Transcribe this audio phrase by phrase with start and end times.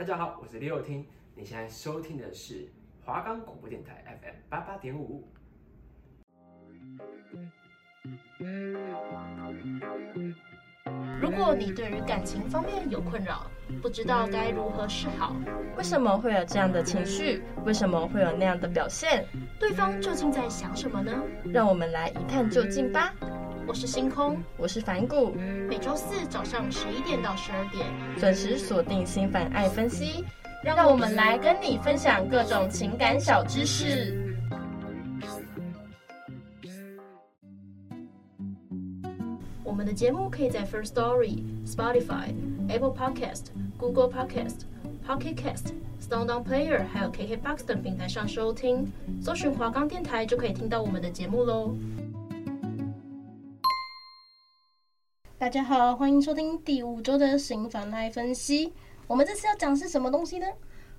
[0.00, 2.66] 大家好，我是李友听，你现在收听的是
[3.04, 5.28] 华冈广播电台 FM 八八点五。
[11.20, 13.50] 如果你对于感情方面有困扰，
[13.82, 15.36] 不知道该如何是好，
[15.76, 17.42] 为什么会有这样的情绪？
[17.66, 19.26] 为什么会有那样的表现？
[19.58, 21.12] 对方究竟在想什么呢？
[21.52, 23.14] 让我们来一探究竟吧。
[23.70, 25.30] 我是星空，我是凡谷，
[25.68, 27.86] 每周四早上十一点到十二点
[28.18, 30.24] 准时锁定新凡爱分析，
[30.64, 34.34] 让我们来跟你分享各种情感小知识。
[39.62, 42.34] 我们的节目可以在 First Story、Spotify、
[42.68, 44.62] Apple Podcast、Google Podcast、
[45.06, 48.90] Pocket Cast、SoundOn Player，还有 KKBox 等平台上收听，
[49.22, 51.72] 搜寻华冈电台就可以听到我们的节目喽。
[55.40, 58.74] 大家好，欢迎收听第五周的心凡爱分析。
[59.06, 60.46] 我们这次要讲是什么东西呢？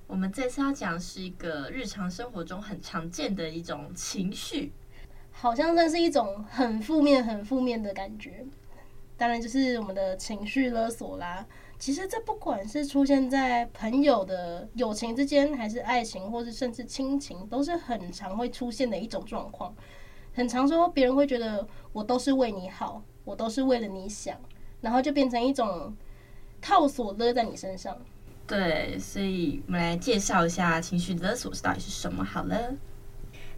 [0.08, 4.74] 我们这次要讲是一个日常生活中很常见的一种情绪，
[5.30, 8.44] 好像算是一种很负面、很负面的感觉。
[9.16, 11.46] 当然就是我们的情绪勒索啦。
[11.78, 19.72] 其实这不管是出现在朋友的友情之间，还是爱情，或是甚至亲情，都是很常会出现的一种状况。
[20.34, 24.38] 很常说别人会觉得我都是为你好，我都是为了你想，
[24.82, 25.96] 然后就变成一种
[26.62, 27.98] 套索勒在你身上。
[28.48, 32.74] 对，所以我们来介绍一下情绪勒索是到底是什么好了。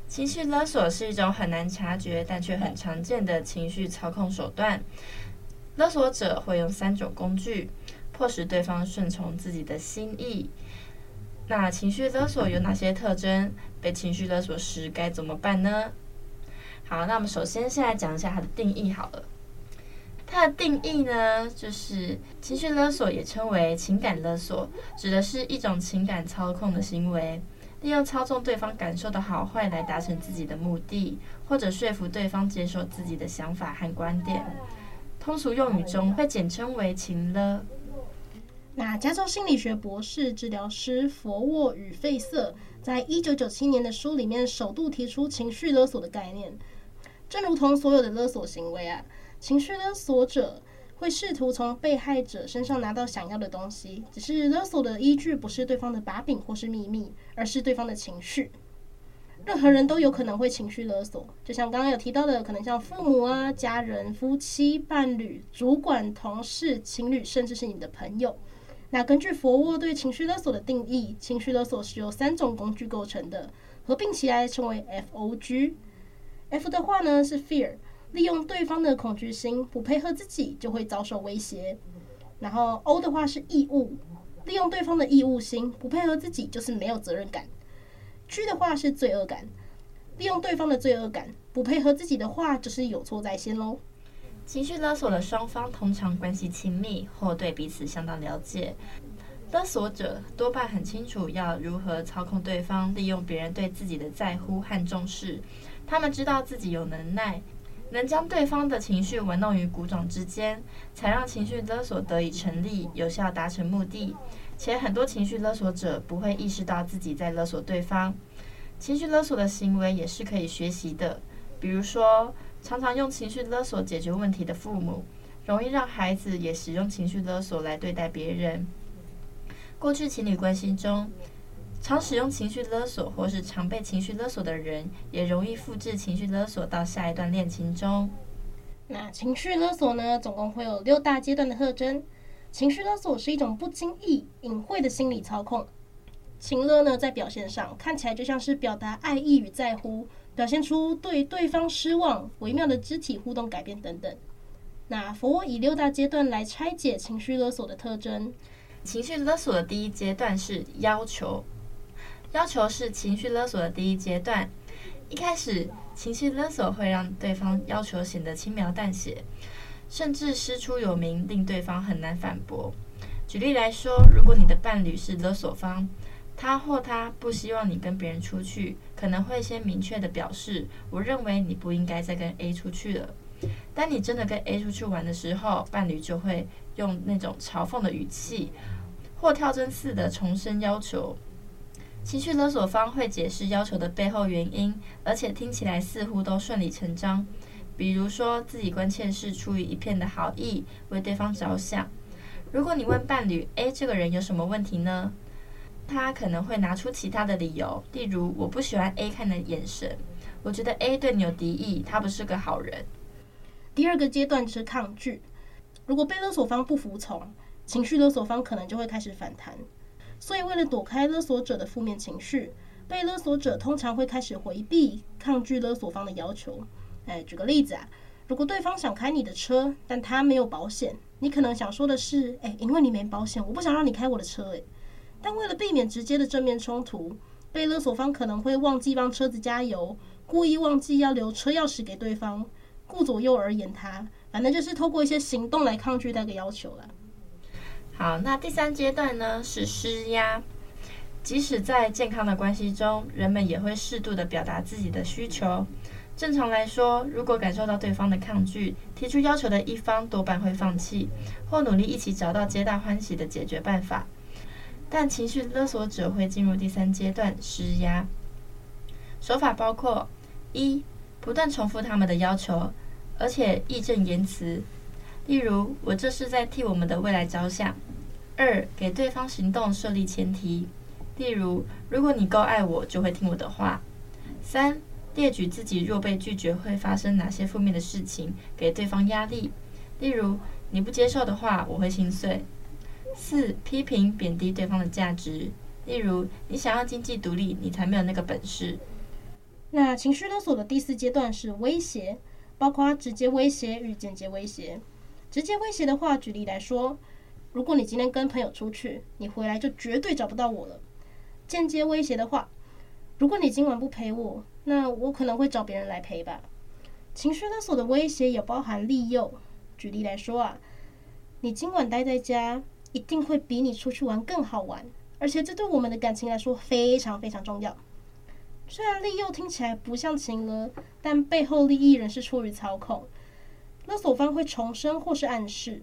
[0.08, 4.84] 情绪勒索是一种很难察觉，但却很常见的情绪操控手段。
[5.78, 7.72] 勒索者会用三种工具，
[8.12, 10.50] 迫使对方顺从自己的心意。
[11.48, 13.52] 那情绪勒索有哪些特征？
[13.82, 15.92] 被情绪勒索时该怎么办呢？
[16.88, 19.24] 好，那我们首先先来讲一下它的定义好了。
[20.34, 24.68] 它的定义呢，就是情绪勒索也称为情感勒索，
[24.98, 27.40] 指的是一种情感操控的行为，
[27.82, 34.44] 利用操纵对方感受的好坏来达成自己的目的，或者说服对方接受自己的想法和观点。
[35.20, 37.64] 通俗用语中会简称为情勒。
[38.74, 46.58] 那加州心理学博士治疗师佛沃与费瑟在一九九七年的书里面首度提出情绪勒索的概念。
[47.30, 49.06] 正如同所有的勒索行为啊，
[49.44, 50.62] 情绪勒索者
[50.96, 58.54] 会试图从被害者身上拿到想要的东西，只是勒索的依据不是对方的把柄或是秘密，而是对方的情绪。
[59.46, 68.38] 任何人都有可能会情绪勒索，就像刚刚有提到的，可能像父母啊、家人、夫妻、伴侣、主管、同事、情侣，甚至是你的朋友。
[68.92, 73.52] 那根据佛沃对情绪勒索的定义，情绪勒索是由三种工具构成的，
[73.86, 75.74] 合并起来称为 FOG。
[76.50, 77.76] F 的话呢是 Fear，
[78.14, 81.78] 利用对方的恐惧心，不配合自己就会遭受威胁。
[82.40, 83.98] 然后 O 的话是义务，
[84.46, 87.48] 利用对方的义务心，不配合自己就是没有责任感。
[88.28, 89.48] G 的话是罪恶感，
[90.18, 93.80] 利用对方的罪恶感，不配合自己的话，就是有错在先喽。
[94.46, 98.76] 情绪勒索的双方通常关系亲密，或对彼此相当了解。
[99.52, 105.40] 勒索者多半很清楚要如何操控对方，利用别人对自己的在乎和重视。
[105.86, 107.42] 他们知道自己有能耐，
[107.94, 110.64] 能将对方的情绪玩弄于股掌之间，
[110.96, 114.16] 才让情绪勒索得以成立，有效达成目的。
[114.58, 118.12] 且很多情绪勒索者不会意识到自己在勒索对方。
[118.80, 121.22] 情绪勒索的行为也是可以学习的，
[121.60, 122.34] 比如说，
[122.64, 125.06] 常常用情绪勒索解决问题的父母，
[125.46, 128.66] 容易让孩子也使用情绪勒索来对待别人。
[129.78, 131.12] 过去情侣关系中，
[131.84, 138.10] 常使用情绪勒索或是常被情绪勒索的人，也容易复制情绪勒索到下一段恋情中。
[138.88, 142.02] 那情绪勒索呢，总共会有六大阶段的特征。
[142.54, 145.68] 情绪勒索是一种不经意、隐晦的心理操控。
[146.40, 150.08] 情勒呢，在表现上看起来就像是表达爱意与在乎，
[150.38, 154.16] 表现出对对方失望、微妙的肢体互动改变等等。
[154.88, 158.32] 那佛沃以六大阶段来拆解情绪勒索的特征。
[158.86, 161.44] 情绪勒索的第一阶段是要求，
[162.34, 164.50] 要求是情绪勒索的第一阶段。
[165.08, 169.24] 一开始，情绪勒索会让对方要求显得轻描淡写。
[169.88, 172.74] 甚至师出有名，令对方很难反驳。
[173.28, 175.88] 举例来说，如果你的伴侣是勒索方，
[176.36, 183.14] 他或他不希望你跟别人出去，可能会先明确地表示：“我认为你不应该再跟 A 出去了。”
[183.76, 186.48] 当你真的跟 A 出去玩的时候，伴侣就会
[186.78, 188.52] 用那种嘲讽的语气，
[189.18, 191.16] 或跳针似的重申要求。
[192.04, 194.74] 情绪勒索方会解释要求的背后原因，
[195.04, 197.26] 而且听起来似乎都顺理成章。
[197.78, 201.90] 比如说，自己关切是出于一片的好意，为对方着想。
[202.52, 205.12] 如果你问伴侣：“诶，这个人有什么问题呢？”
[205.88, 209.98] 他可能会拿出其他的理由，例如我不喜欢 A 看的眼神，
[210.44, 212.86] 我觉得 A 对你有敌意，他不是个好人。
[213.74, 215.22] 第二个阶段是抗拒，
[215.86, 217.34] 如果被勒索方不服从，
[217.66, 219.58] 情绪勒索方可能就会开始反弹。
[220.26, 222.54] 所以为了躲开勒索者的负面情绪，
[222.88, 226.66] 被勒索者通常会开始回避、抗拒勒索方的要求。
[227.08, 227.86] 哎，举个例子啊，
[228.26, 234.56] 如果对方想开你的车，但他没有保险，你可能想说的是：哎，因为你没保险，我不想让你开我的车。
[234.56, 234.64] 哎。
[235.22, 237.18] 但为了避免直接的正面冲突，
[237.52, 242.46] 被勒索方可能会忘记帮车子加油，故意忘记要留车钥匙给对方，
[242.88, 246.88] 顾左右而言他，反正就是透过一些行动来抗拒那个要求了。
[248.04, 250.44] 好，那第三阶段呢，是施压。
[251.24, 255.66] 即使在健康的关系中，人们也会适度的表达自己的需求。
[256.18, 261.08] 正常来说，如果感受到对方的抗拒，提出要求的一方多半会放弃，
[261.50, 264.06] 或努力一起找到皆大欢喜的解决办法。
[264.90, 268.06] 但情绪勒索者会进入第三阶段施压，
[269.22, 270.06] 手法包括：
[270.52, 270.84] 一、
[271.22, 272.74] 不断重复他们的要求，
[273.18, 274.62] 而且义正言辞，
[275.26, 277.72] 例如“我这是在替我们的未来着想”；
[278.36, 280.68] 二、给对方行动设立前提，
[281.18, 283.82] 例如“如果你够爱我，就会听我的话”；
[284.44, 284.82] 三、
[285.16, 289.52] 列举自己若被拒绝会发生哪些负面的事情，给对方压力，
[290.00, 290.38] 例如
[290.72, 292.44] “你不接受的话，我会心碎”。
[293.16, 295.52] 四、批评贬低对方的价值，
[295.86, 298.78] 例如你想要经济独立，你才没有那个本事。
[299.70, 302.18] 那情绪勒索的第四阶段是威胁，
[302.58, 304.82] 包括直接威胁与间接威胁。
[305.34, 307.00] 直接威胁的话，举例来说，
[307.54, 310.80] 如果你今天跟朋友出去，你回来就绝对找不到我了。
[311.48, 312.50] 间接威胁的话，
[313.18, 316.44] 如果你今晚不陪我，那我可能会找别人来陪吧。
[317.16, 319.34] 情绪勒索的威胁也包含利诱，
[319.76, 320.60] 举例来说啊，
[321.42, 322.62] 你今晚待在家。
[322.92, 324.86] 一定会比你出去玩更好玩，
[325.18, 327.76] 而且这对我们的感情来说非常非常重要。
[328.68, 330.70] 虽然利诱听起来不像情勒，
[331.02, 333.08] 但背后利益仍是出于操控。
[333.86, 335.82] 勒索方会重申或是暗示，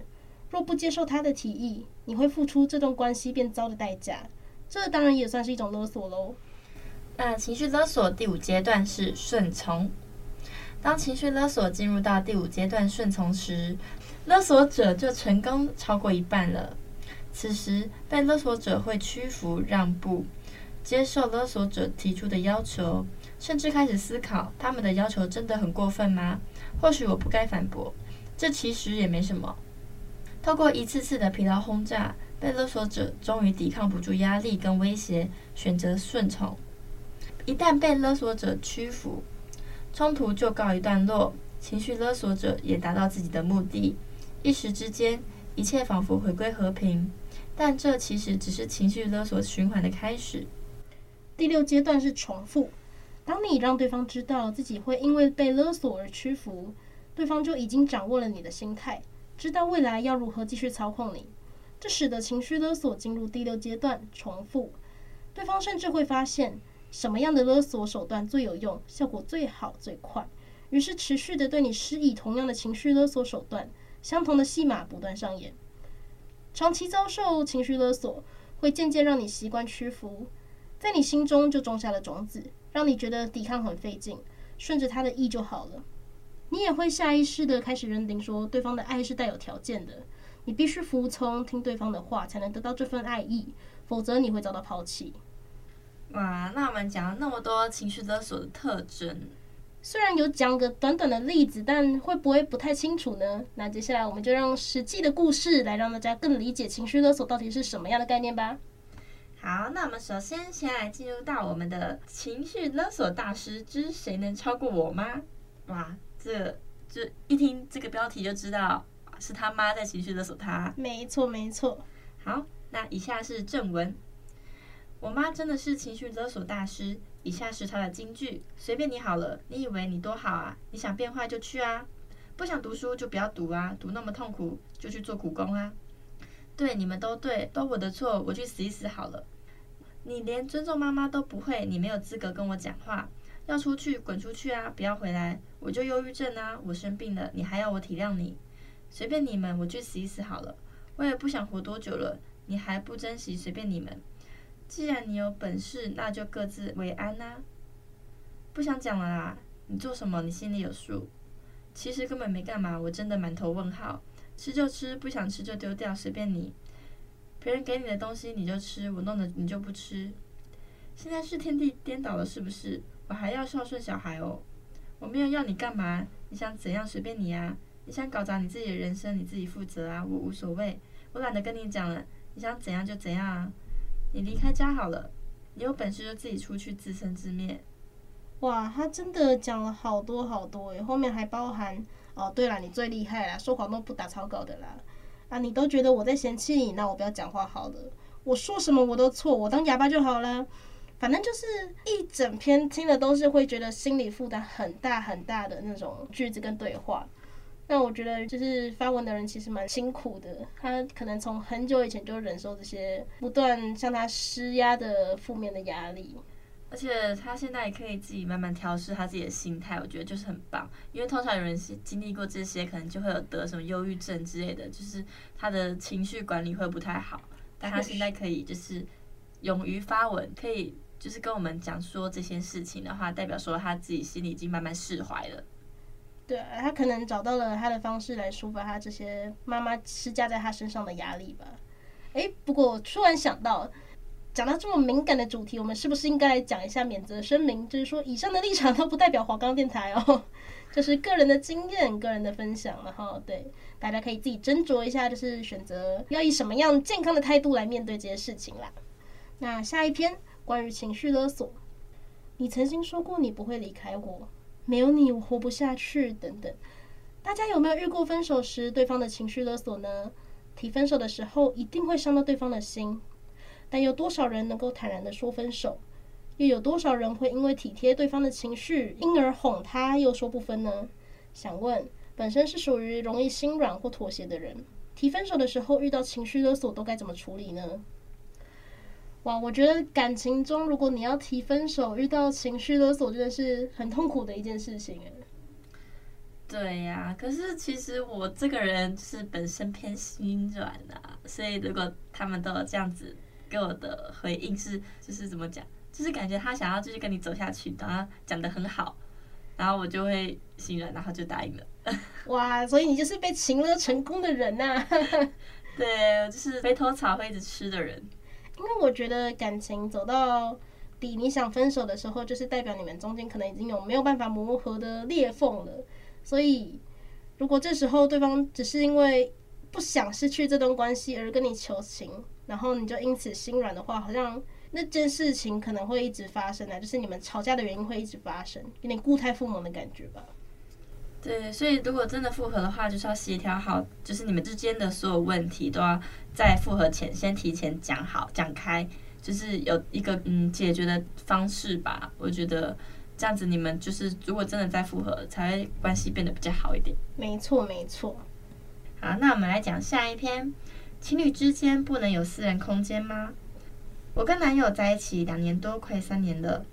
[0.48, 4.26] 若不接受他的提议，你会付出这段关系变糟的代价。
[4.68, 6.34] 这当然也算是一种勒索喽。
[7.16, 9.90] 那情绪勒索第五阶段是顺从。
[10.80, 13.76] 当情绪勒索进入到第五阶段顺从时，
[14.24, 16.74] 勒索者就成功超过一半了。
[17.32, 20.24] 此时，被勒索者会屈服、让步，
[20.82, 23.04] 接受勒索者提出的要求，
[23.38, 26.40] 甚至开始思考：他们的要求真的很过分吗？
[26.78, 27.94] 或许我不该反驳，
[28.36, 29.56] 这其实也没什么。
[30.42, 36.56] 透过一次次的疲劳轰炸，被勒索者终于抵抗不住压力跟威胁，选择顺从。
[37.44, 39.22] 一旦被勒索者屈服，
[39.92, 43.96] 冲突就告一段落，情绪勒索者也达到自己的目的，
[44.42, 45.22] 一时之间，
[45.54, 47.10] 一切仿佛回归和平。
[47.54, 50.46] 但这其实只是情绪勒索循环的开始。
[51.36, 52.70] 第六阶段是重复。
[53.30, 56.74] 当你让对方知道自己会因为被勒索而屈服，
[57.14, 59.00] 对方就已经掌握了你的心态，
[59.38, 61.28] 知道未来要如何继续操控你。
[61.78, 64.72] 这使得情绪勒索进入第六阶段重复。
[65.32, 66.58] 对方甚至会发现
[66.90, 70.28] 什么样的勒索手段最有用，效果最好最快，
[70.70, 73.70] 于是持续的对你施以同样的情绪勒索手段，
[74.02, 75.54] 相同的戏码不断上演。
[76.52, 78.24] 长期遭受情绪勒索，
[78.58, 80.26] 会渐渐让你习惯屈服，
[80.80, 84.18] 在你心中就种下了种子，让你觉得抵抗很费劲，
[84.58, 85.82] 顺着他的意就好了。
[86.50, 90.02] 你也会下意识的开始认定说，对方的爱是带有条件的，
[90.44, 93.54] 你必须服从，听对方的话，才能得到这份爱意，
[93.86, 95.14] 否则你会遭到抛弃。
[96.12, 99.28] 哇，那我们讲了那么多情绪勒索的特征。
[99.82, 103.44] 虽然有讲个短短的例子，但会不会不太清楚呢？
[103.54, 108.58] 那接下来我们就让实际的故事来让大家更理解情绪勒索到底是什么样的概念吧。
[109.42, 115.22] 好，那我们首先先来进入到我们的情绪勒索大师之谁能超过我妈？
[115.68, 118.84] 哇，这这一听这个标题就知道
[119.18, 120.74] 是他妈在情绪勒索他。
[120.76, 121.82] 没错，没错。
[122.22, 123.96] 好，那以下是正文。
[125.00, 127.00] 我妈真的是情绪勒索大师。
[127.22, 130.56] 以下是她的金句：随便你好了，你以为你多好啊？
[130.70, 131.86] 你想变坏就去啊，
[132.36, 135.72] 不想读书就不要读啊，读那么痛苦就去做苦工啊。
[136.60, 139.24] 对，你们都对，都我的错，我去死一死好了。
[140.04, 143.08] 你连尊重妈妈都不会，你没有资格跟我讲话。
[143.46, 145.40] 要出去滚出去啊，不要回来。
[145.58, 148.36] 我就忧郁症啊，我生病了，你还要我体谅你？
[148.90, 150.54] 随便你们，我去死一死好了。
[150.96, 153.34] 我也不想活多久了，你还不珍惜？
[153.34, 153.98] 随便你们。
[154.68, 157.36] 既然你有本事，那就各自为安呐、
[158.52, 159.38] 不想讲了啦，
[159.68, 161.08] 你做什么你心里有数。
[161.72, 164.02] 其实根本没干嘛，我真的满头问号。
[164.40, 166.54] 吃就吃，不想吃就丢掉，随便你。
[167.40, 170.10] 别人给你的东西你就吃，我弄的你就不吃。
[170.96, 172.80] 现在是天地颠倒了，是不是？
[173.08, 174.40] 我还要孝顺小孩哦。
[174.98, 177.54] 我没有要你干嘛，你想怎样随便你啊。
[177.84, 180.80] 你想搞砸你自己的人生，你自己负责啊，我无所谓。
[181.12, 182.02] 我懒得跟你讲了，
[182.34, 183.52] 你想怎样就怎样啊。
[184.14, 185.10] 你离开家好了，
[185.52, 187.62] 你有本事就自己出去自生自灭。
[188.40, 191.84] 哇，他真的讲了好多好多诶，后面还包含
[192.20, 194.76] 哦，对了，你最厉害啦，说谎都不打草稿的啦。
[195.30, 197.74] 啊，你都觉得我在嫌弃你，那我不要讲话好了。
[198.24, 200.46] 我说什么我都错，我当哑巴就好了。
[200.98, 201.46] 反正就是
[201.86, 207.08] 一整篇听的都是会觉得心理负担很大很大的那种句子跟对话。
[207.68, 216.16] 那我觉得就是发文的人其实蛮辛苦的，他可能从很久以前就忍受这些不断向他施压的负面的压力。
[216.70, 220.70] 而且他现在也可以自己慢慢调试他自己的心态，我觉得就是很棒。
[220.92, 225.04] 因为通常有人是经历过这些，可能就会有得什么忧郁症之类的，就是
[225.36, 227.20] 他的情绪管理会不太好。
[227.58, 228.86] 但他现在可以就是
[229.40, 235.42] 勇于发文，可以就是跟我们讲说这些事情的话，代表说他自己心里已经慢慢释怀了。
[236.28, 241.44] 对，啊他可能找到了他的方式来抒发他这些妈妈施加在他身上的压力吧。
[242.12, 243.68] 诶，不过我突然想到。
[244.32, 247.68] 讲到这么敏感的主题，我们是不是应该讲一下免责声明？
[247.68, 250.22] 就是说，以上的立场都不代表华冈电台哦，
[250.72, 252.80] 就是个人的经验、个人的分享。
[252.84, 258.72] 然后，对大家可以自己斟酌一下，就是选择要以什么样健康的态度来面对这些事情啦。
[259.40, 261.52] 那下一篇关于情绪勒索，
[262.36, 264.28] 你曾经说过你不会离开我，
[264.64, 266.54] 没有你我活不下去等等。
[267.22, 270.12] 大家有没有遇过分手时对方的情绪勒索呢？
[270.54, 273.00] 提分手的时候一定会伤到对方的心。
[273.70, 275.78] 但有多少人能够坦然的说分手？
[276.38, 280.88] 又有多少人会因为体贴对方的情绪，因而哄他又说不分呢？
[281.34, 281.86] 想问，
[282.16, 284.56] 本身是属于容易心软或妥协的人，
[284.94, 287.84] 提分手的时候遇到情绪勒索都该怎么处理呢？
[289.24, 295.12] 哇，我觉得感情中如果你要提分手，遇到情绪勒索，真的是很痛苦的一件事情诶。
[296.48, 303.14] 对呀，可是其实我这个人是本身偏心软的，所以如果他们都有这样子。
[303.50, 308.96] 给我的回应是，就是怎么讲，就是感觉他想要继续跟你走下去，然后讲的很好，
[309.56, 311.66] 然后我就会心软，然后就答应了。
[312.26, 314.88] 哇，所以你就是被情勒成功的人呐、啊！
[315.76, 318.00] 对，就是回头草会一直吃的人。
[318.58, 320.58] 因为我觉得感情走到
[321.00, 325.72] 底，你想分手的时候，就是代表你们中间可能已经有没有办法磨合的裂缝了。
[326.22, 326.78] 所以，
[327.38, 329.32] 如果这时候对方只是因为
[329.70, 332.12] 不想失去这段关系而跟你求情，
[332.50, 334.42] 然后你就因此心软的话，好像
[334.72, 340.20] 那件事情可能会一直发生啊，就是你们吵架的原因会一直发生，有点固态复萌的感觉吧。
[341.22, 346.00] 对，所以如果真的复合的话，就是要协调好，就是你们之间的所有问题都要
[346.34, 348.84] 在复合前先提前讲好、讲开，
[349.22, 352.12] 就是有一个嗯解决的方式吧。
[352.18, 352.76] 我觉得
[353.16, 356.96] 这样子你们就是如果真的在复合，才会关系变得比较好一点。
[357.16, 358.16] 没错，没错。
[359.00, 360.52] 好，那我们来讲下一篇。
[361.00, 363.32] 情侣之间不能有私人空间吗？
[364.12, 366.64] 我跟男友在一起两年多，快三年了。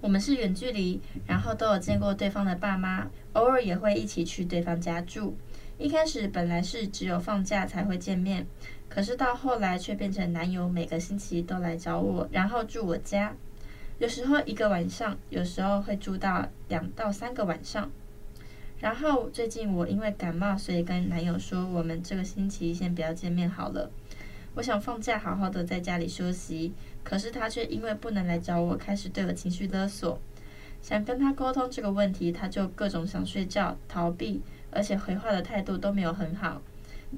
[0.00, 5.36] 我们是远距离，然后都有见过对方的爸妈，偶尔也会一起去对方家住。
[5.76, 8.46] 一开始本来是只有放假才会见面，
[8.88, 13.34] 可是到后来却变成男友每个星期都来找我，然后住我家。
[13.98, 17.90] 有时候一个晚上，有时候会住到两到三个晚上。
[18.80, 23.90] 然后最近我因为感冒，所以跟男友说，我们这个星期先不要见面好了。
[24.54, 26.72] 我想放假好好的在家里休息，
[27.04, 30.18] 可是他却因为不能来找我，开始对我情绪勒索。
[30.80, 36.62] 想跟他沟通这个问题，他就各种想睡觉、逃避，而且回话的态度都没有很好。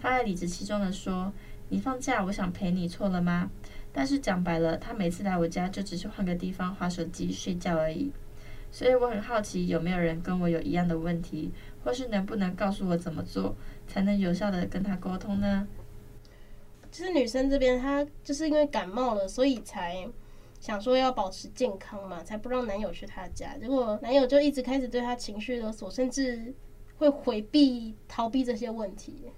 [0.00, 1.33] 他还理直气壮地说
[1.71, 3.50] ：“你放假，我想陪你，错了吗？”
[3.95, 8.11] 但是讲白了，他每次来我家就只是换个地方划手机、睡觉而已。
[8.73, 11.52] 所以我很好奇，有没有人跟我有一样的问题，
[11.85, 13.55] 或是能不能告诉我怎么做，
[13.87, 15.69] 才能有效的跟他沟通呢？
[16.91, 20.09] 就是女生这边，她就是因为感冒了，所以才
[20.59, 23.57] 想说要保持健康嘛，才不让男友去她家。
[23.59, 26.55] 结果男友就一直开始对她情绪勒索，甚至
[26.97, 29.31] 会回避、逃避这些问题。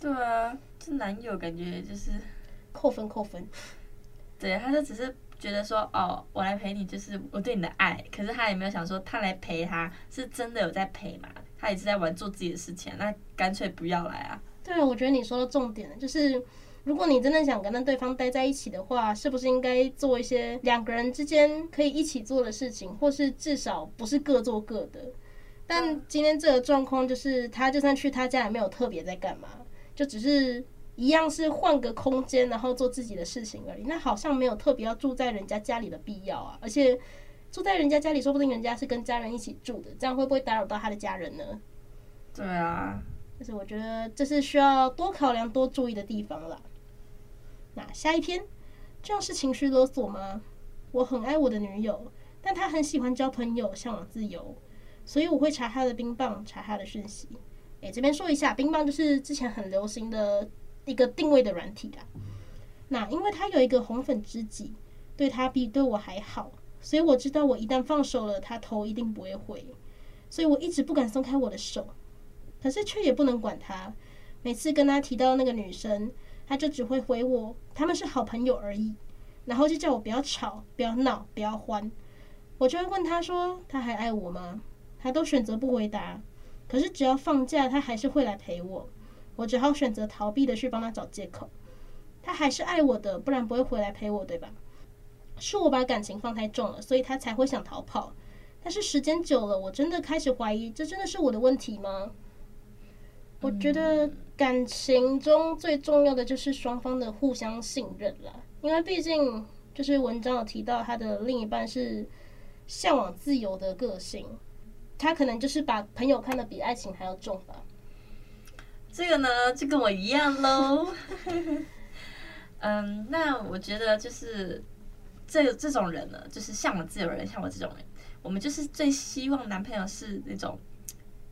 [0.00, 2.10] 对啊，这男友感觉就是
[2.72, 3.46] 扣分扣分。
[4.36, 5.14] 对，他就只是。
[5.44, 11.28] 觉得说哦，我来陪你就是我对你的爱，可是他也没有想说他来陪他是真的有在陪嘛？
[11.58, 14.40] 他也是在玩做自己的事情，那干脆不要来啊。
[14.62, 16.42] 对，我觉得你说的重点就是，
[16.84, 25.12] 如果你真的想跟那对方待在一起的话，是不是应该做一些两个人之间可以一起做的事情，或是至少不是各做各的？
[25.66, 29.48] 但今天这个状况就是，他就算去他家也没有特别在干嘛，
[29.94, 30.64] 就只是
[30.96, 33.82] 一样是换个空间，然后做自己的事情而已。
[33.82, 36.58] 那好像没有特别要住在人家家里的必要啊。
[36.62, 36.98] 而且
[37.50, 41.60] 住在人家家里，说不定人家是跟家人一起住的，这样会不会打扰到他的家人呢？
[42.32, 43.02] 对啊，
[43.38, 46.62] 但是我觉得这是需要多考量、多注意的地方了。
[47.74, 48.44] 那下一篇，
[49.02, 50.42] 这样是情绪勒索吗？
[50.92, 54.56] 我很爱我的女友，但她很喜欢交朋友，向往自由，
[55.04, 57.28] 所以我会查她的冰棒，查她的讯息。
[57.80, 60.48] 诶，这边说一下，冰棒就是之前很流行的。
[60.84, 62.04] 一个定位的软体啊，
[62.88, 64.74] 那因为他有一个红粉知己，
[65.16, 69.66] 对他比对我还好，所以我知道我一旦放手了，他头一定不会回，
[70.28, 71.88] 所以我一直不敢松开我的手，
[72.62, 73.94] 可是却也不能管他。
[74.42, 76.12] 每次跟他提到那个女生，
[76.46, 78.94] 他就只会回我他们是好朋友而已，
[79.46, 81.90] 然后就叫我不要吵、不要闹、不要欢。
[82.58, 84.60] 我就会问他说他还爱我吗？
[84.98, 86.20] 他都选择不回答，
[86.68, 88.88] 可是只要放假，他还是会来陪我。
[89.36, 91.48] 我只好选择逃避的去帮他找借口，
[92.22, 94.52] 他还是爱我的，不然不会回来陪我，对吧？
[95.38, 98.14] 是我把感情放太重了，所以他才会想逃跑。
[98.62, 102.12] 但是时间久了，我真的开始怀疑，这真的是我的问题吗？
[103.40, 112.08] 我觉得感情中最重要的就是双方的互相信任了，因为毕竟就是文章有提到他的另一半是
[112.66, 114.26] 向往自由的个性，
[114.96, 117.62] 他可能就是把朋友看得比爱情还要重吧。
[118.94, 120.86] 这个呢，就跟我一样喽。
[122.62, 124.62] 嗯，那我觉得就是
[125.26, 127.84] 这这种人呢，就是像我自由人，像我这种人，
[128.22, 130.56] 我们就是最希望男朋友是那种，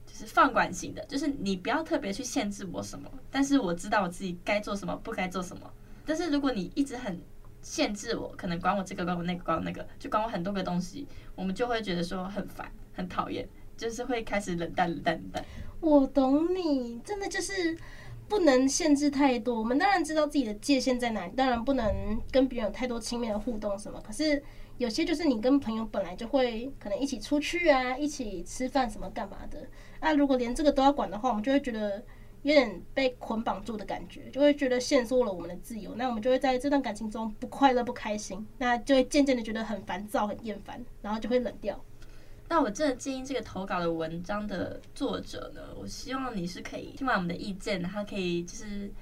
[0.05, 5.73] 就是放管型的，就是你不要特别去限制我什么，但是我知道我自己该做什么，不该做什么。
[6.05, 7.23] 但是如果你一直很
[7.63, 15.45] 限制我，可能管我这个，管我那个，管我那个，就管我很多个东西，我们就会觉得说很烦，很讨厌，就是会开始冷淡，冷淡，冷淡。
[15.83, 17.77] 我懂你，真的就是
[18.29, 19.59] 不能限制太多。
[19.59, 24.01] 我们当然知道自己的界限在哪里，当然不能跟别人有太多亲密的互动什么。
[24.01, 24.41] 可是
[24.79, 29.67] 有些就是你跟朋友本来就会可能一起出去啊，一起吃饭什么干嘛的。
[30.01, 32.01] 那如果连这个都要管的话，我们就会觉得
[32.43, 35.97] 有点被捆绑住的感觉，就会觉得限缩了我们的自由。
[35.97, 41.85] 那我们就会在这段感情中不快乐、不开心，那就会渐渐的觉得很烦躁、很厌烦，然后就会冷掉。
[42.53, 48.93] 那我真的建议这个投稿的文章的作者呢，我希望你是可以听完我们的意见，然后可以就是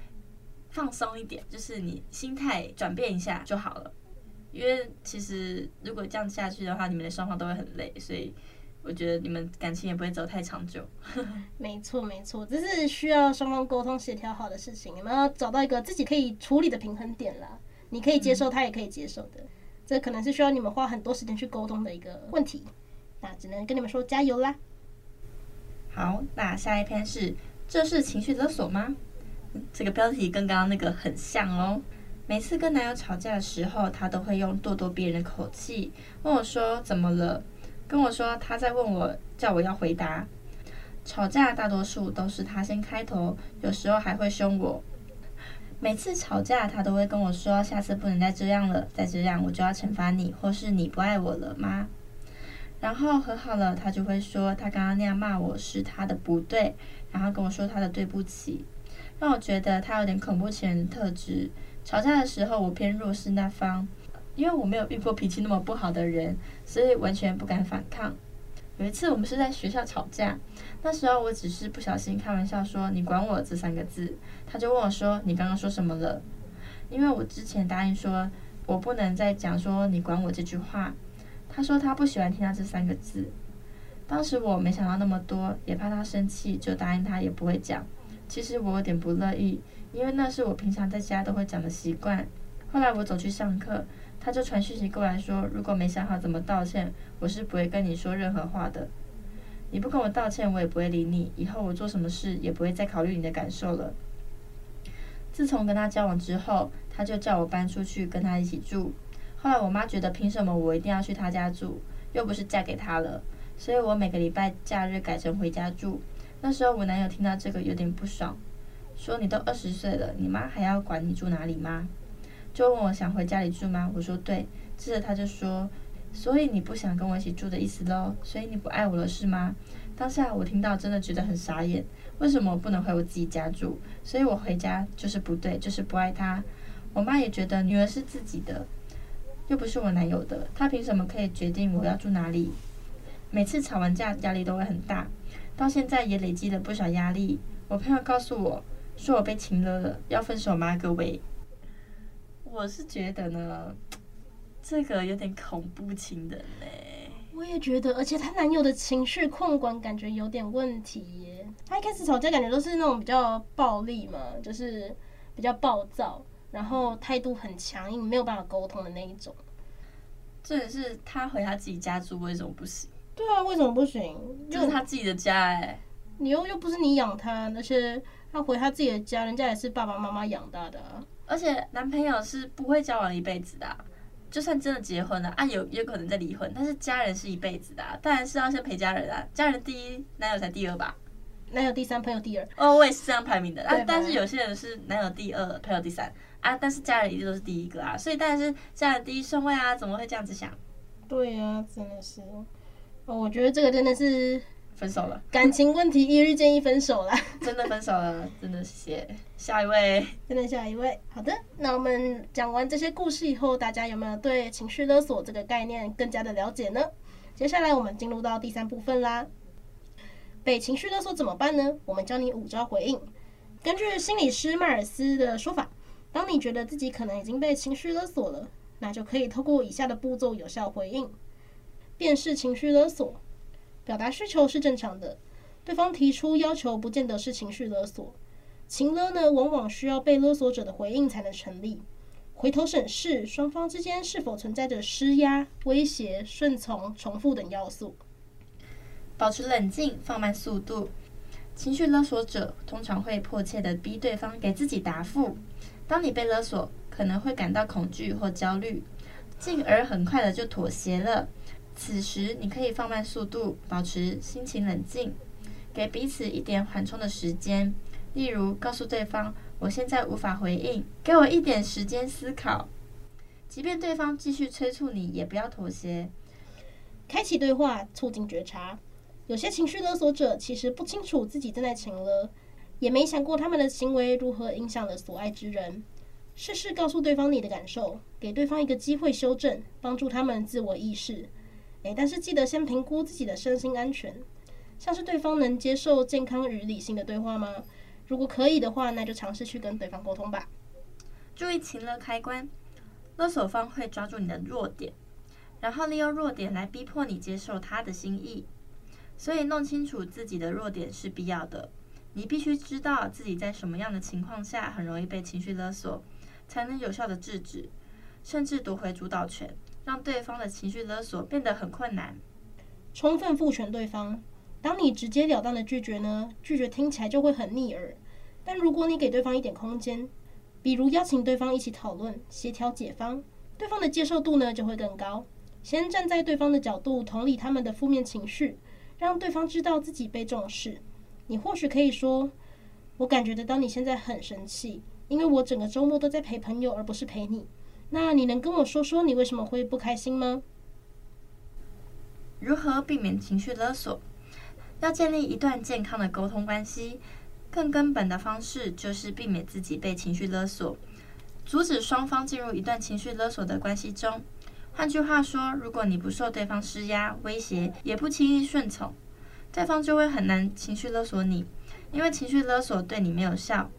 [0.69, 3.91] 放松一点，就是你心态转变一下就好了。
[4.53, 8.33] 因为其实如果这样下去的话，你们的双方都会很累，所以
[8.81, 10.87] 我觉得你们感情也不会走太长久。
[11.59, 17.59] 没错，没错，这是需要双方沟通协调好的事情，你们要找到一个自己可以处理的平衡点啦。
[17.89, 19.43] 你可以接受，他也可以接受的，
[19.85, 22.63] 这可能是需要你们花很多时间去沟通的一个问题。
[23.21, 24.55] 那只能跟你们说加油啦！
[25.93, 27.33] 好，那下一篇是
[27.67, 28.95] 这是情绪勒索吗？
[29.71, 31.81] 这个标题跟刚刚那个很像哦。
[32.27, 35.91] 每次跟男友吵架的时候，他都会用咄咄逼人的口气
[36.23, 37.43] 问我说怎么了，
[37.87, 40.25] 跟我说他在问我，叫我要回答。
[41.03, 44.81] 吵架大多数都是他先开头，有时候还会凶我。
[45.79, 51.87] 每次吵架，他都会跟我说下次不能再这样了，再这样我就要惩罚你，或是你不爱我了吗？
[52.81, 56.75] 然后和好了，他就会说他刚刚那样骂我是他的不对，
[57.11, 58.65] 然后跟我说他的对不起，
[59.19, 61.49] 让我觉得他有点恐怖情人特质。
[61.85, 63.87] 吵架的时候，我偏弱势那方，
[64.35, 68.15] 因为我没有遇过脾气那么不好的人，所以完全不敢反抗。
[68.77, 70.35] 有一次我们是在学校吵架，
[70.81, 74.11] 那时候我只是不小心开玩笑说“你管我”这三个字，
[74.47, 76.19] 他就问我说“你刚刚说什么了？”
[76.89, 78.27] 因为我之前答应说
[78.65, 80.91] 我不能再讲说“你管我”这句话。
[81.53, 83.29] 他说他不喜欢听到这三个字，
[84.07, 87.85] 当时我没想到那么多，也怕他生气，就答应他也不会讲。
[88.29, 89.59] 其实我有点不乐意，
[89.91, 92.25] 因为那是我平常在家都会讲的习惯。
[92.71, 93.83] 后来我走去上课，
[94.17, 98.87] 他就传讯息过来说，如果没想好怎么道歉，我是不会跟你说任何话的。
[99.71, 101.29] 你不跟我道歉，我也不会理你。
[101.35, 103.93] 以后我做什么事也不会再考虑你的感受了。
[105.33, 108.93] 自从跟他交往之后，他就叫我搬出去跟他一起住。
[109.41, 111.81] 后来我妈觉得凭什么我一定要去她家住，
[112.13, 113.21] 又不是嫁给他了，
[113.57, 115.99] 所以我每个礼拜假日改成回家住。
[116.41, 118.37] 那时候我男友听到这个有点不爽，
[118.95, 121.87] 说你都二十岁了，你妈还要管你住哪里吗？
[122.53, 123.91] 就问我想回家里住吗？
[123.95, 124.45] 我说对。
[124.77, 125.69] 接着他就说，
[126.11, 128.15] 所以你不想跟我一起住的意思喽？
[128.23, 129.55] 所以你不爱我了是吗？
[129.95, 131.85] 当下我听到真的觉得很傻眼，
[132.17, 133.79] 为什么我不能回我自己家住？
[134.03, 136.43] 所以我回家就是不对，就是不爱他。
[136.93, 138.65] 我妈也觉得女儿是自己的。
[139.51, 142.53] 又不是我男友的，他凭什么可以决定我要住哪里？
[143.29, 145.05] 每次吵完架，压力都会很大，
[145.57, 147.37] 到现在也累积了不少压力。
[147.67, 148.63] 我朋友告诉我，
[148.95, 150.77] 说我被情勒了，要分手吗？
[150.77, 151.19] 各位，
[152.45, 153.75] 我是觉得呢，
[154.63, 157.11] 这个有点恐怖情人嘞。
[157.33, 161.45] 我也觉得，而且她男友的情绪控管感觉有点问题耶。
[161.65, 164.95] 他一开始吵架感觉都是那种比较暴力嘛，就是
[165.35, 169.33] 比较暴躁，然后态度很强硬，没有办法沟通的那一种。
[170.43, 172.89] 这也是他回他自己家住，为什么不行？
[173.15, 174.17] 对啊，为什么不行？
[174.49, 175.79] 就是他自己的家哎、欸，
[176.17, 181.03] 你又又不是你养他，那些他回他自己的家，人家也是爸爸妈妈养大的、啊。
[181.25, 183.77] 而且男朋友是不会交往一辈子的、啊，
[184.29, 190.97] 就算真的结婚了啊，有有可能再离婚，但是家人是一辈子的、啊，当然是要先陪家人啊，家人第一，男友才第二吧？
[191.51, 192.47] 男友第三，朋友第二。
[192.57, 196.11] 哦，我也是这样排名的啊，但是有些人是男友第二，朋友第三
[196.41, 200.51] 啊，但是家人一直都是第一个啊，所以当然是家人第一顺位啊，怎么会这样子想？
[201.07, 202.21] 对呀、啊，真的是。
[203.05, 204.41] 哦，我觉得这个真的是
[204.75, 209.15] 分手了，感情问题，一日建议分手了， 真的分手了，真的谢谢。
[209.37, 210.99] 下一位，真的下一位。
[211.09, 216.81] 好的，那我们讲完这些故事以后，大家有没有对情绪勒索这个概念更加的了解呢？
[217.35, 219.25] 接下来我们进入到第三部分啦。
[220.43, 221.75] 被情绪勒索怎么办呢？
[221.85, 222.99] 我们教你五招回应。
[223.63, 225.69] 根据心理师迈尔斯的说法，
[226.11, 231.09] 当你觉得自己可能已经被情绪勒索了，那就可以透过以下的步骤有效回应。
[231.97, 233.21] 辨识情绪勒索，
[233.85, 235.17] 表达需求是正常的，
[235.63, 238.13] 对方提出要求不见得是情绪勒索。
[238.67, 241.81] 情勒呢，往往需要被勒索者的回应才能成立。
[242.33, 247.95] 回头审视双方之间是否存在着施压、威胁、顺从、重复等要素。
[249.15, 250.89] 保持冷静，放慢速度。
[251.53, 255.37] 情绪勒索者通常会迫切地逼对方给自己答复。
[255.91, 258.81] 当你被勒索，可能会感到恐惧或焦虑，
[259.37, 261.27] 进而很快的就妥协了。
[261.75, 265.13] 此时，你可以放慢速度，保持心情冷静，
[265.73, 267.75] 给彼此一点缓冲的时间。
[268.13, 272.69] 例如，告诉对方：“我现在无法回应，给我一点时间思考。”
[273.49, 276.09] 即便对方继续催促你，也不要妥协。
[277.05, 278.79] 开启对话，促进觉察。
[279.27, 282.29] 有些情绪勒索者其实不清楚自己正在情勒，
[282.81, 285.83] 也没想过他们的行为如何影响了所爱之人。
[286.33, 291.29] 试试告诉对方你的感受，给对方一个机会修正，帮助他们自我意识。
[291.83, 294.15] 诶，但是记得先评估自己的身心安全，
[294.79, 297.63] 像是对方能接受健康与理性的对话吗？
[298.07, 300.49] 如果可以的话，那就尝试去跟对方沟通吧。
[301.35, 302.49] 注意情勒开关，
[303.17, 304.91] 勒索方会抓住你的弱点，
[305.59, 308.47] 然后利用弱点来逼迫你接受他的心意。
[309.17, 311.69] 所以弄清楚自己的弱点是必要的。
[312.13, 316.03] 你必须知道自己在什么样的情况下很容易被情绪勒索，
[316.47, 317.69] 才能有效的制止，
[318.23, 319.55] 甚至夺回主导权。
[319.83, 322.15] 让对方的情绪勒索变得很困难。
[322.93, 324.21] 充分赋权对方。
[324.61, 327.97] 当你直截了当的拒绝呢，拒绝听起来就会很逆耳。
[328.43, 330.07] 但如果你给对方一点空间，
[330.61, 333.23] 比如邀请对方一起讨论、协调解方，
[333.57, 335.25] 对方的接受度呢就会更高。
[335.63, 338.59] 先站在对方的角度，同理他们的负面情绪，
[338.99, 340.79] 让对方知道自己被重视。
[341.27, 342.31] 你或许可以说
[342.97, 347.47] ：“我感觉得到你现在很生气，因为我整个周末都在陪朋友，而不是陪你。”
[347.93, 350.41] 那你能跟我说说你为什么会不开心吗？
[352.39, 353.99] 如何避免情绪勒索？
[354.79, 356.99] 要建立一段健康的沟通关系，
[357.49, 360.75] 更根本的方式就是避免自己被情绪勒索，
[361.45, 364.21] 阻止双方进入一段情绪勒索的关系中。
[364.73, 368.93] 换句话说，如果你不受对方施压、威胁，也不轻易顺从，
[369.51, 371.45] 对方就会很难情绪勒索你，
[371.91, 373.69] 因为情绪勒索对你没有效。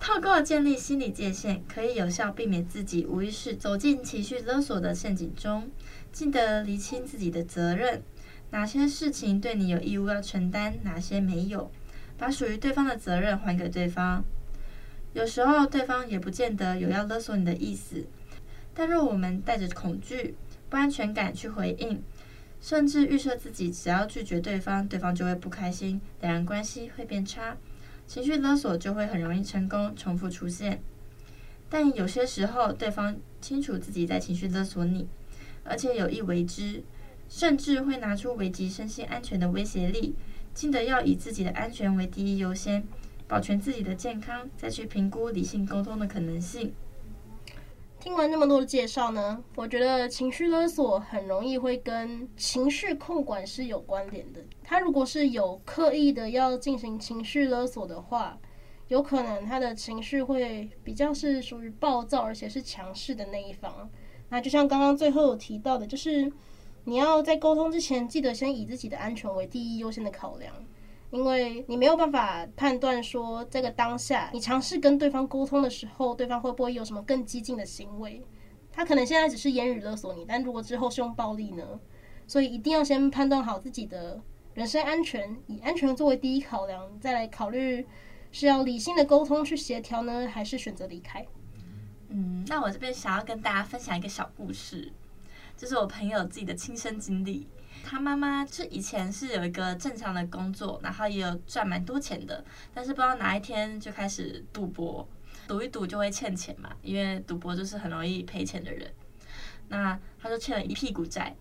[0.00, 5.70] 透过建立心理界限，可以有效避免自己无意识走进情绪勒索的陷阱中。
[6.10, 8.02] 记得厘清自己的责任，
[8.50, 11.70] 哪些事情对你有义务要承担，哪些没有，
[12.18, 14.24] 把属于对方的责任还给对方。
[15.12, 18.04] 有时候对方也不见得有要勒索你的意思，
[18.74, 20.34] 但若我们带着恐惧、
[20.68, 22.02] 不安全感去回应，
[22.62, 27.56] 甚至预设自己只要拒绝对方，对方就会不开心，两人关系会变差。
[28.06, 30.80] 情绪勒索就会很容易成功，重复出现。
[31.68, 35.08] 但有些时候，对方清楚自己在情绪勒索你，
[35.64, 36.84] 而且有意为之，
[37.28, 40.14] 甚至会拿出危及身心安全的威胁力。
[40.54, 42.84] 记得要以自己的安全为第一优先，
[43.26, 46.72] 保全自己的健康，再去评估理性沟通的可能性。
[48.02, 54.40] 听完那么多的介绍呢，我觉得情绪勒索很容易会跟情绪控管是有关联的。
[54.64, 58.36] 他如果是有刻意的要进行情绪勒索的话，
[58.88, 63.88] 有可能他的情绪会比较是属于暴躁，而且是强势的那一方。
[64.30, 66.32] 那就像刚刚最后有提到的，就是
[66.82, 70.52] 你要在沟通之前，记得先以自己的安全为第一优先的考量。
[71.12, 78.26] 因为你没有办法判断说这个当下你尝试跟对方沟通的时候，对方会不会有什么更激进的行为。
[78.72, 81.78] 他可能现在只是言语勒索你，但如果之后是用暴力呢？
[82.26, 84.18] 所以一定要先判断好自己的
[84.54, 87.86] 人身安全，以安全作为第一考量，再来考虑
[88.30, 91.26] 是要理性的沟通去协调呢，还是选择离开。
[92.08, 94.90] 嗯，那我这边想要跟大家分享一个小故事，
[95.58, 97.46] 就是我朋友自己的亲身经历。
[97.82, 105.06] 他妈妈是以前是有一个正常的工作，然后也有赚蛮多钱的，但是不知道哪一天就开始赌博，
[105.46, 108.90] 赌一赌就会欠钱嘛，因为赌博就是很容易赔钱的人。
[109.68, 111.34] 那他就欠了一屁股债，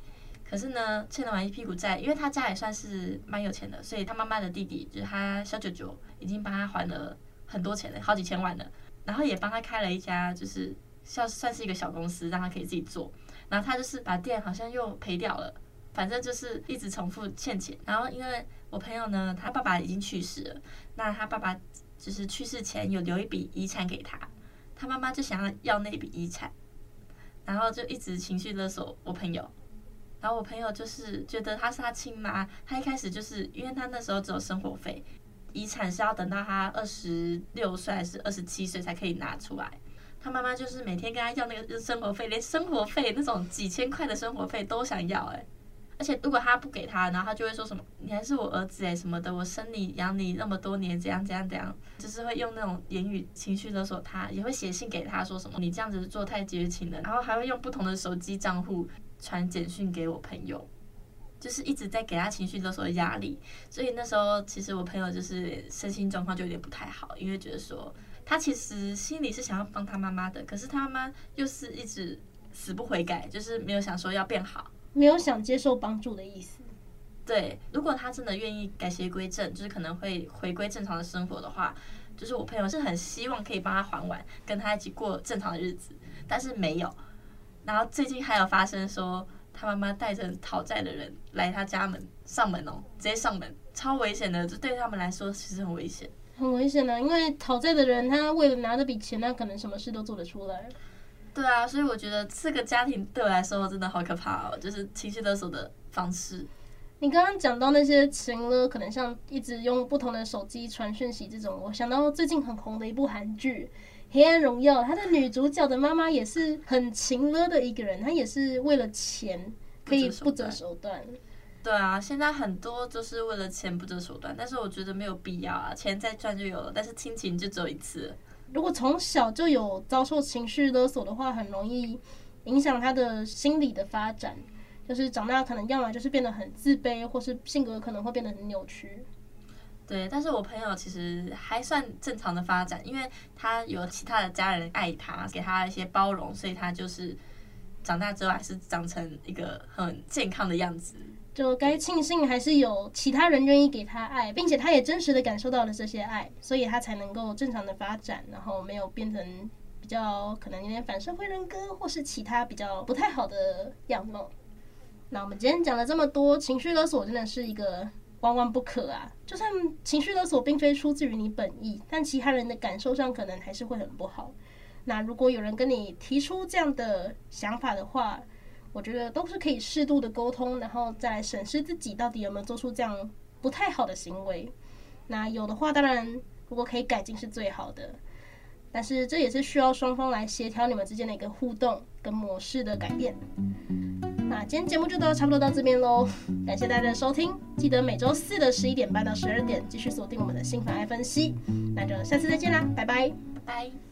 [0.50, 8.72] 可是呢，欠了完一屁股债，因为他家也算是蛮有钱的，所以他妈妈的弟弟就是他小舅舅，已经帮他还了很多钱了，好几千万了，
[9.06, 10.74] 然后也帮他开了一家就是
[11.04, 13.12] 算算是一个小公司，让他可以自己做，
[13.50, 15.54] 然后他就是把店好像又赔掉了。
[15.94, 20.62] 反正就是一直重复欠钱，然后因为我朋友呢，他爸爸已经去世了，
[20.96, 21.54] 那他爸爸
[21.98, 24.18] 就是去世前有留一笔遗产给他，
[24.76, 26.52] 他妈妈就想要要那笔遗产，
[27.46, 29.52] 然后就一直情绪勒索我朋友，
[30.22, 35.04] 然后我朋友就是觉得他是他亲妈，他一开始就是因为他那时候只有生活费，
[35.52, 39.70] 遗产是要等到他二十六岁还是二十七岁才可以拿出来，
[40.22, 45.46] 他妈妈就是每天跟他要那个生活费，连生活费那种几千块的生活费都想要，哎。
[46.02, 58.88] 而且如果他不给他，然后他就会说什么“你还是我儿子哎什么的，我生你养你那么多年，怎样怎样怎样”，就是会用那种言语情绪勒索他，也会写信给他说什么“你这样子做太绝情了”，然后还会用不同的手机账户
[59.20, 60.68] 传简讯给我朋友，
[61.40, 63.38] 就是一直在给他情绪勒索的压力。
[63.70, 67.94] 所以那时候其实我朋友就是身心状况就有点不太好，因为觉得说
[68.26, 72.20] 他其实心里是想要帮他妈妈的，可是他妈妈又是一直
[72.52, 74.66] 死不悔改，就是没有想说要变好。
[74.94, 76.60] 没有想接受帮助的意思。
[77.26, 81.74] 对，如果他真的愿意改邪归正，就是可能会回归正常的生活的话，
[82.18, 85.94] 就是我朋友是很希望可以帮他还完，跟他一起过正常的日子，
[86.28, 86.94] 但是没有。
[87.64, 100.68] 然后最近还有发生说，他妈妈带着讨债的人来他家门上门哦，直接上门，超危险的，这对他们来说其实很危险，很危险的，因为讨债的人他为了拿这笔钱，他可能什么事都做得出来。
[101.34, 106.46] 对啊，所以我觉得这个家庭对我来说真的好可怕哦，就是情绪勒索的方式。
[107.00, 113.72] 你刚刚讲到那些情勒，可能像一直用不同的手机传讯息这种，我想到最近很红的一部韩剧
[114.14, 119.52] 《黑暗荣耀》，它的女主角的妈妈也是很情勒的一个人，她也是为了钱
[119.86, 121.02] 可以不择手段。
[121.64, 128.14] 对啊，现在很多就是为了钱不择手段，但是我觉得没有必要啊，钱再赚就有了，但是亲情就只有一次。
[128.54, 132.00] 如果从小就有遭受情绪勒索的话，很容易
[132.46, 134.38] 影响他的心理的发展。
[134.88, 139.06] 就是长大可能要么就是变得很自卑，或是性格可能会变得很扭曲。
[139.88, 147.16] 对，但是我朋友其实还算正常的发展，因为他有其他的家人爱他，给他一些包容，所以他就是
[147.84, 150.96] 长大之后还是长成一个很健康的样子。
[151.34, 164.30] 就该庆幸还是有其他人愿意给他爱，并且他也真实的感受到了这些爱，所以他才能够正常的发展，然后没有变成比较可能有点反社会人格或是其他比较不太好的样貌。
[165.10, 167.90] 那我们今天讲了这么多，情绪勒索真的是一个
[168.20, 169.12] 万万不可啊！
[169.26, 169.50] 就算
[169.84, 174.34] 情绪勒索并非出自于你本意，但其他人的感受上可能还是会很不好。
[174.86, 178.22] 那如果有人跟你提出这样的想法的话，
[178.74, 183.10] 我觉得都是可以适度的沟通，然后再审视自己到底有没有做出这样
[183.42, 184.52] 不太好的行为。
[185.08, 186.08] 那有的话，当然
[186.48, 187.94] 如果可以改进是最好的，
[188.72, 193.14] 但是这也是需要双方来协调你们之间的一个互动跟模式的改变。
[194.30, 196.08] 那今天节目就到差不多到这边喽，
[196.48, 201.36] 感谢大家的收听，记得每周四的十一点半到十二点继续锁定我们的新房爱分析。
[201.76, 203.12] 那就下次再见啦，拜，拜
[203.46, 203.91] 拜。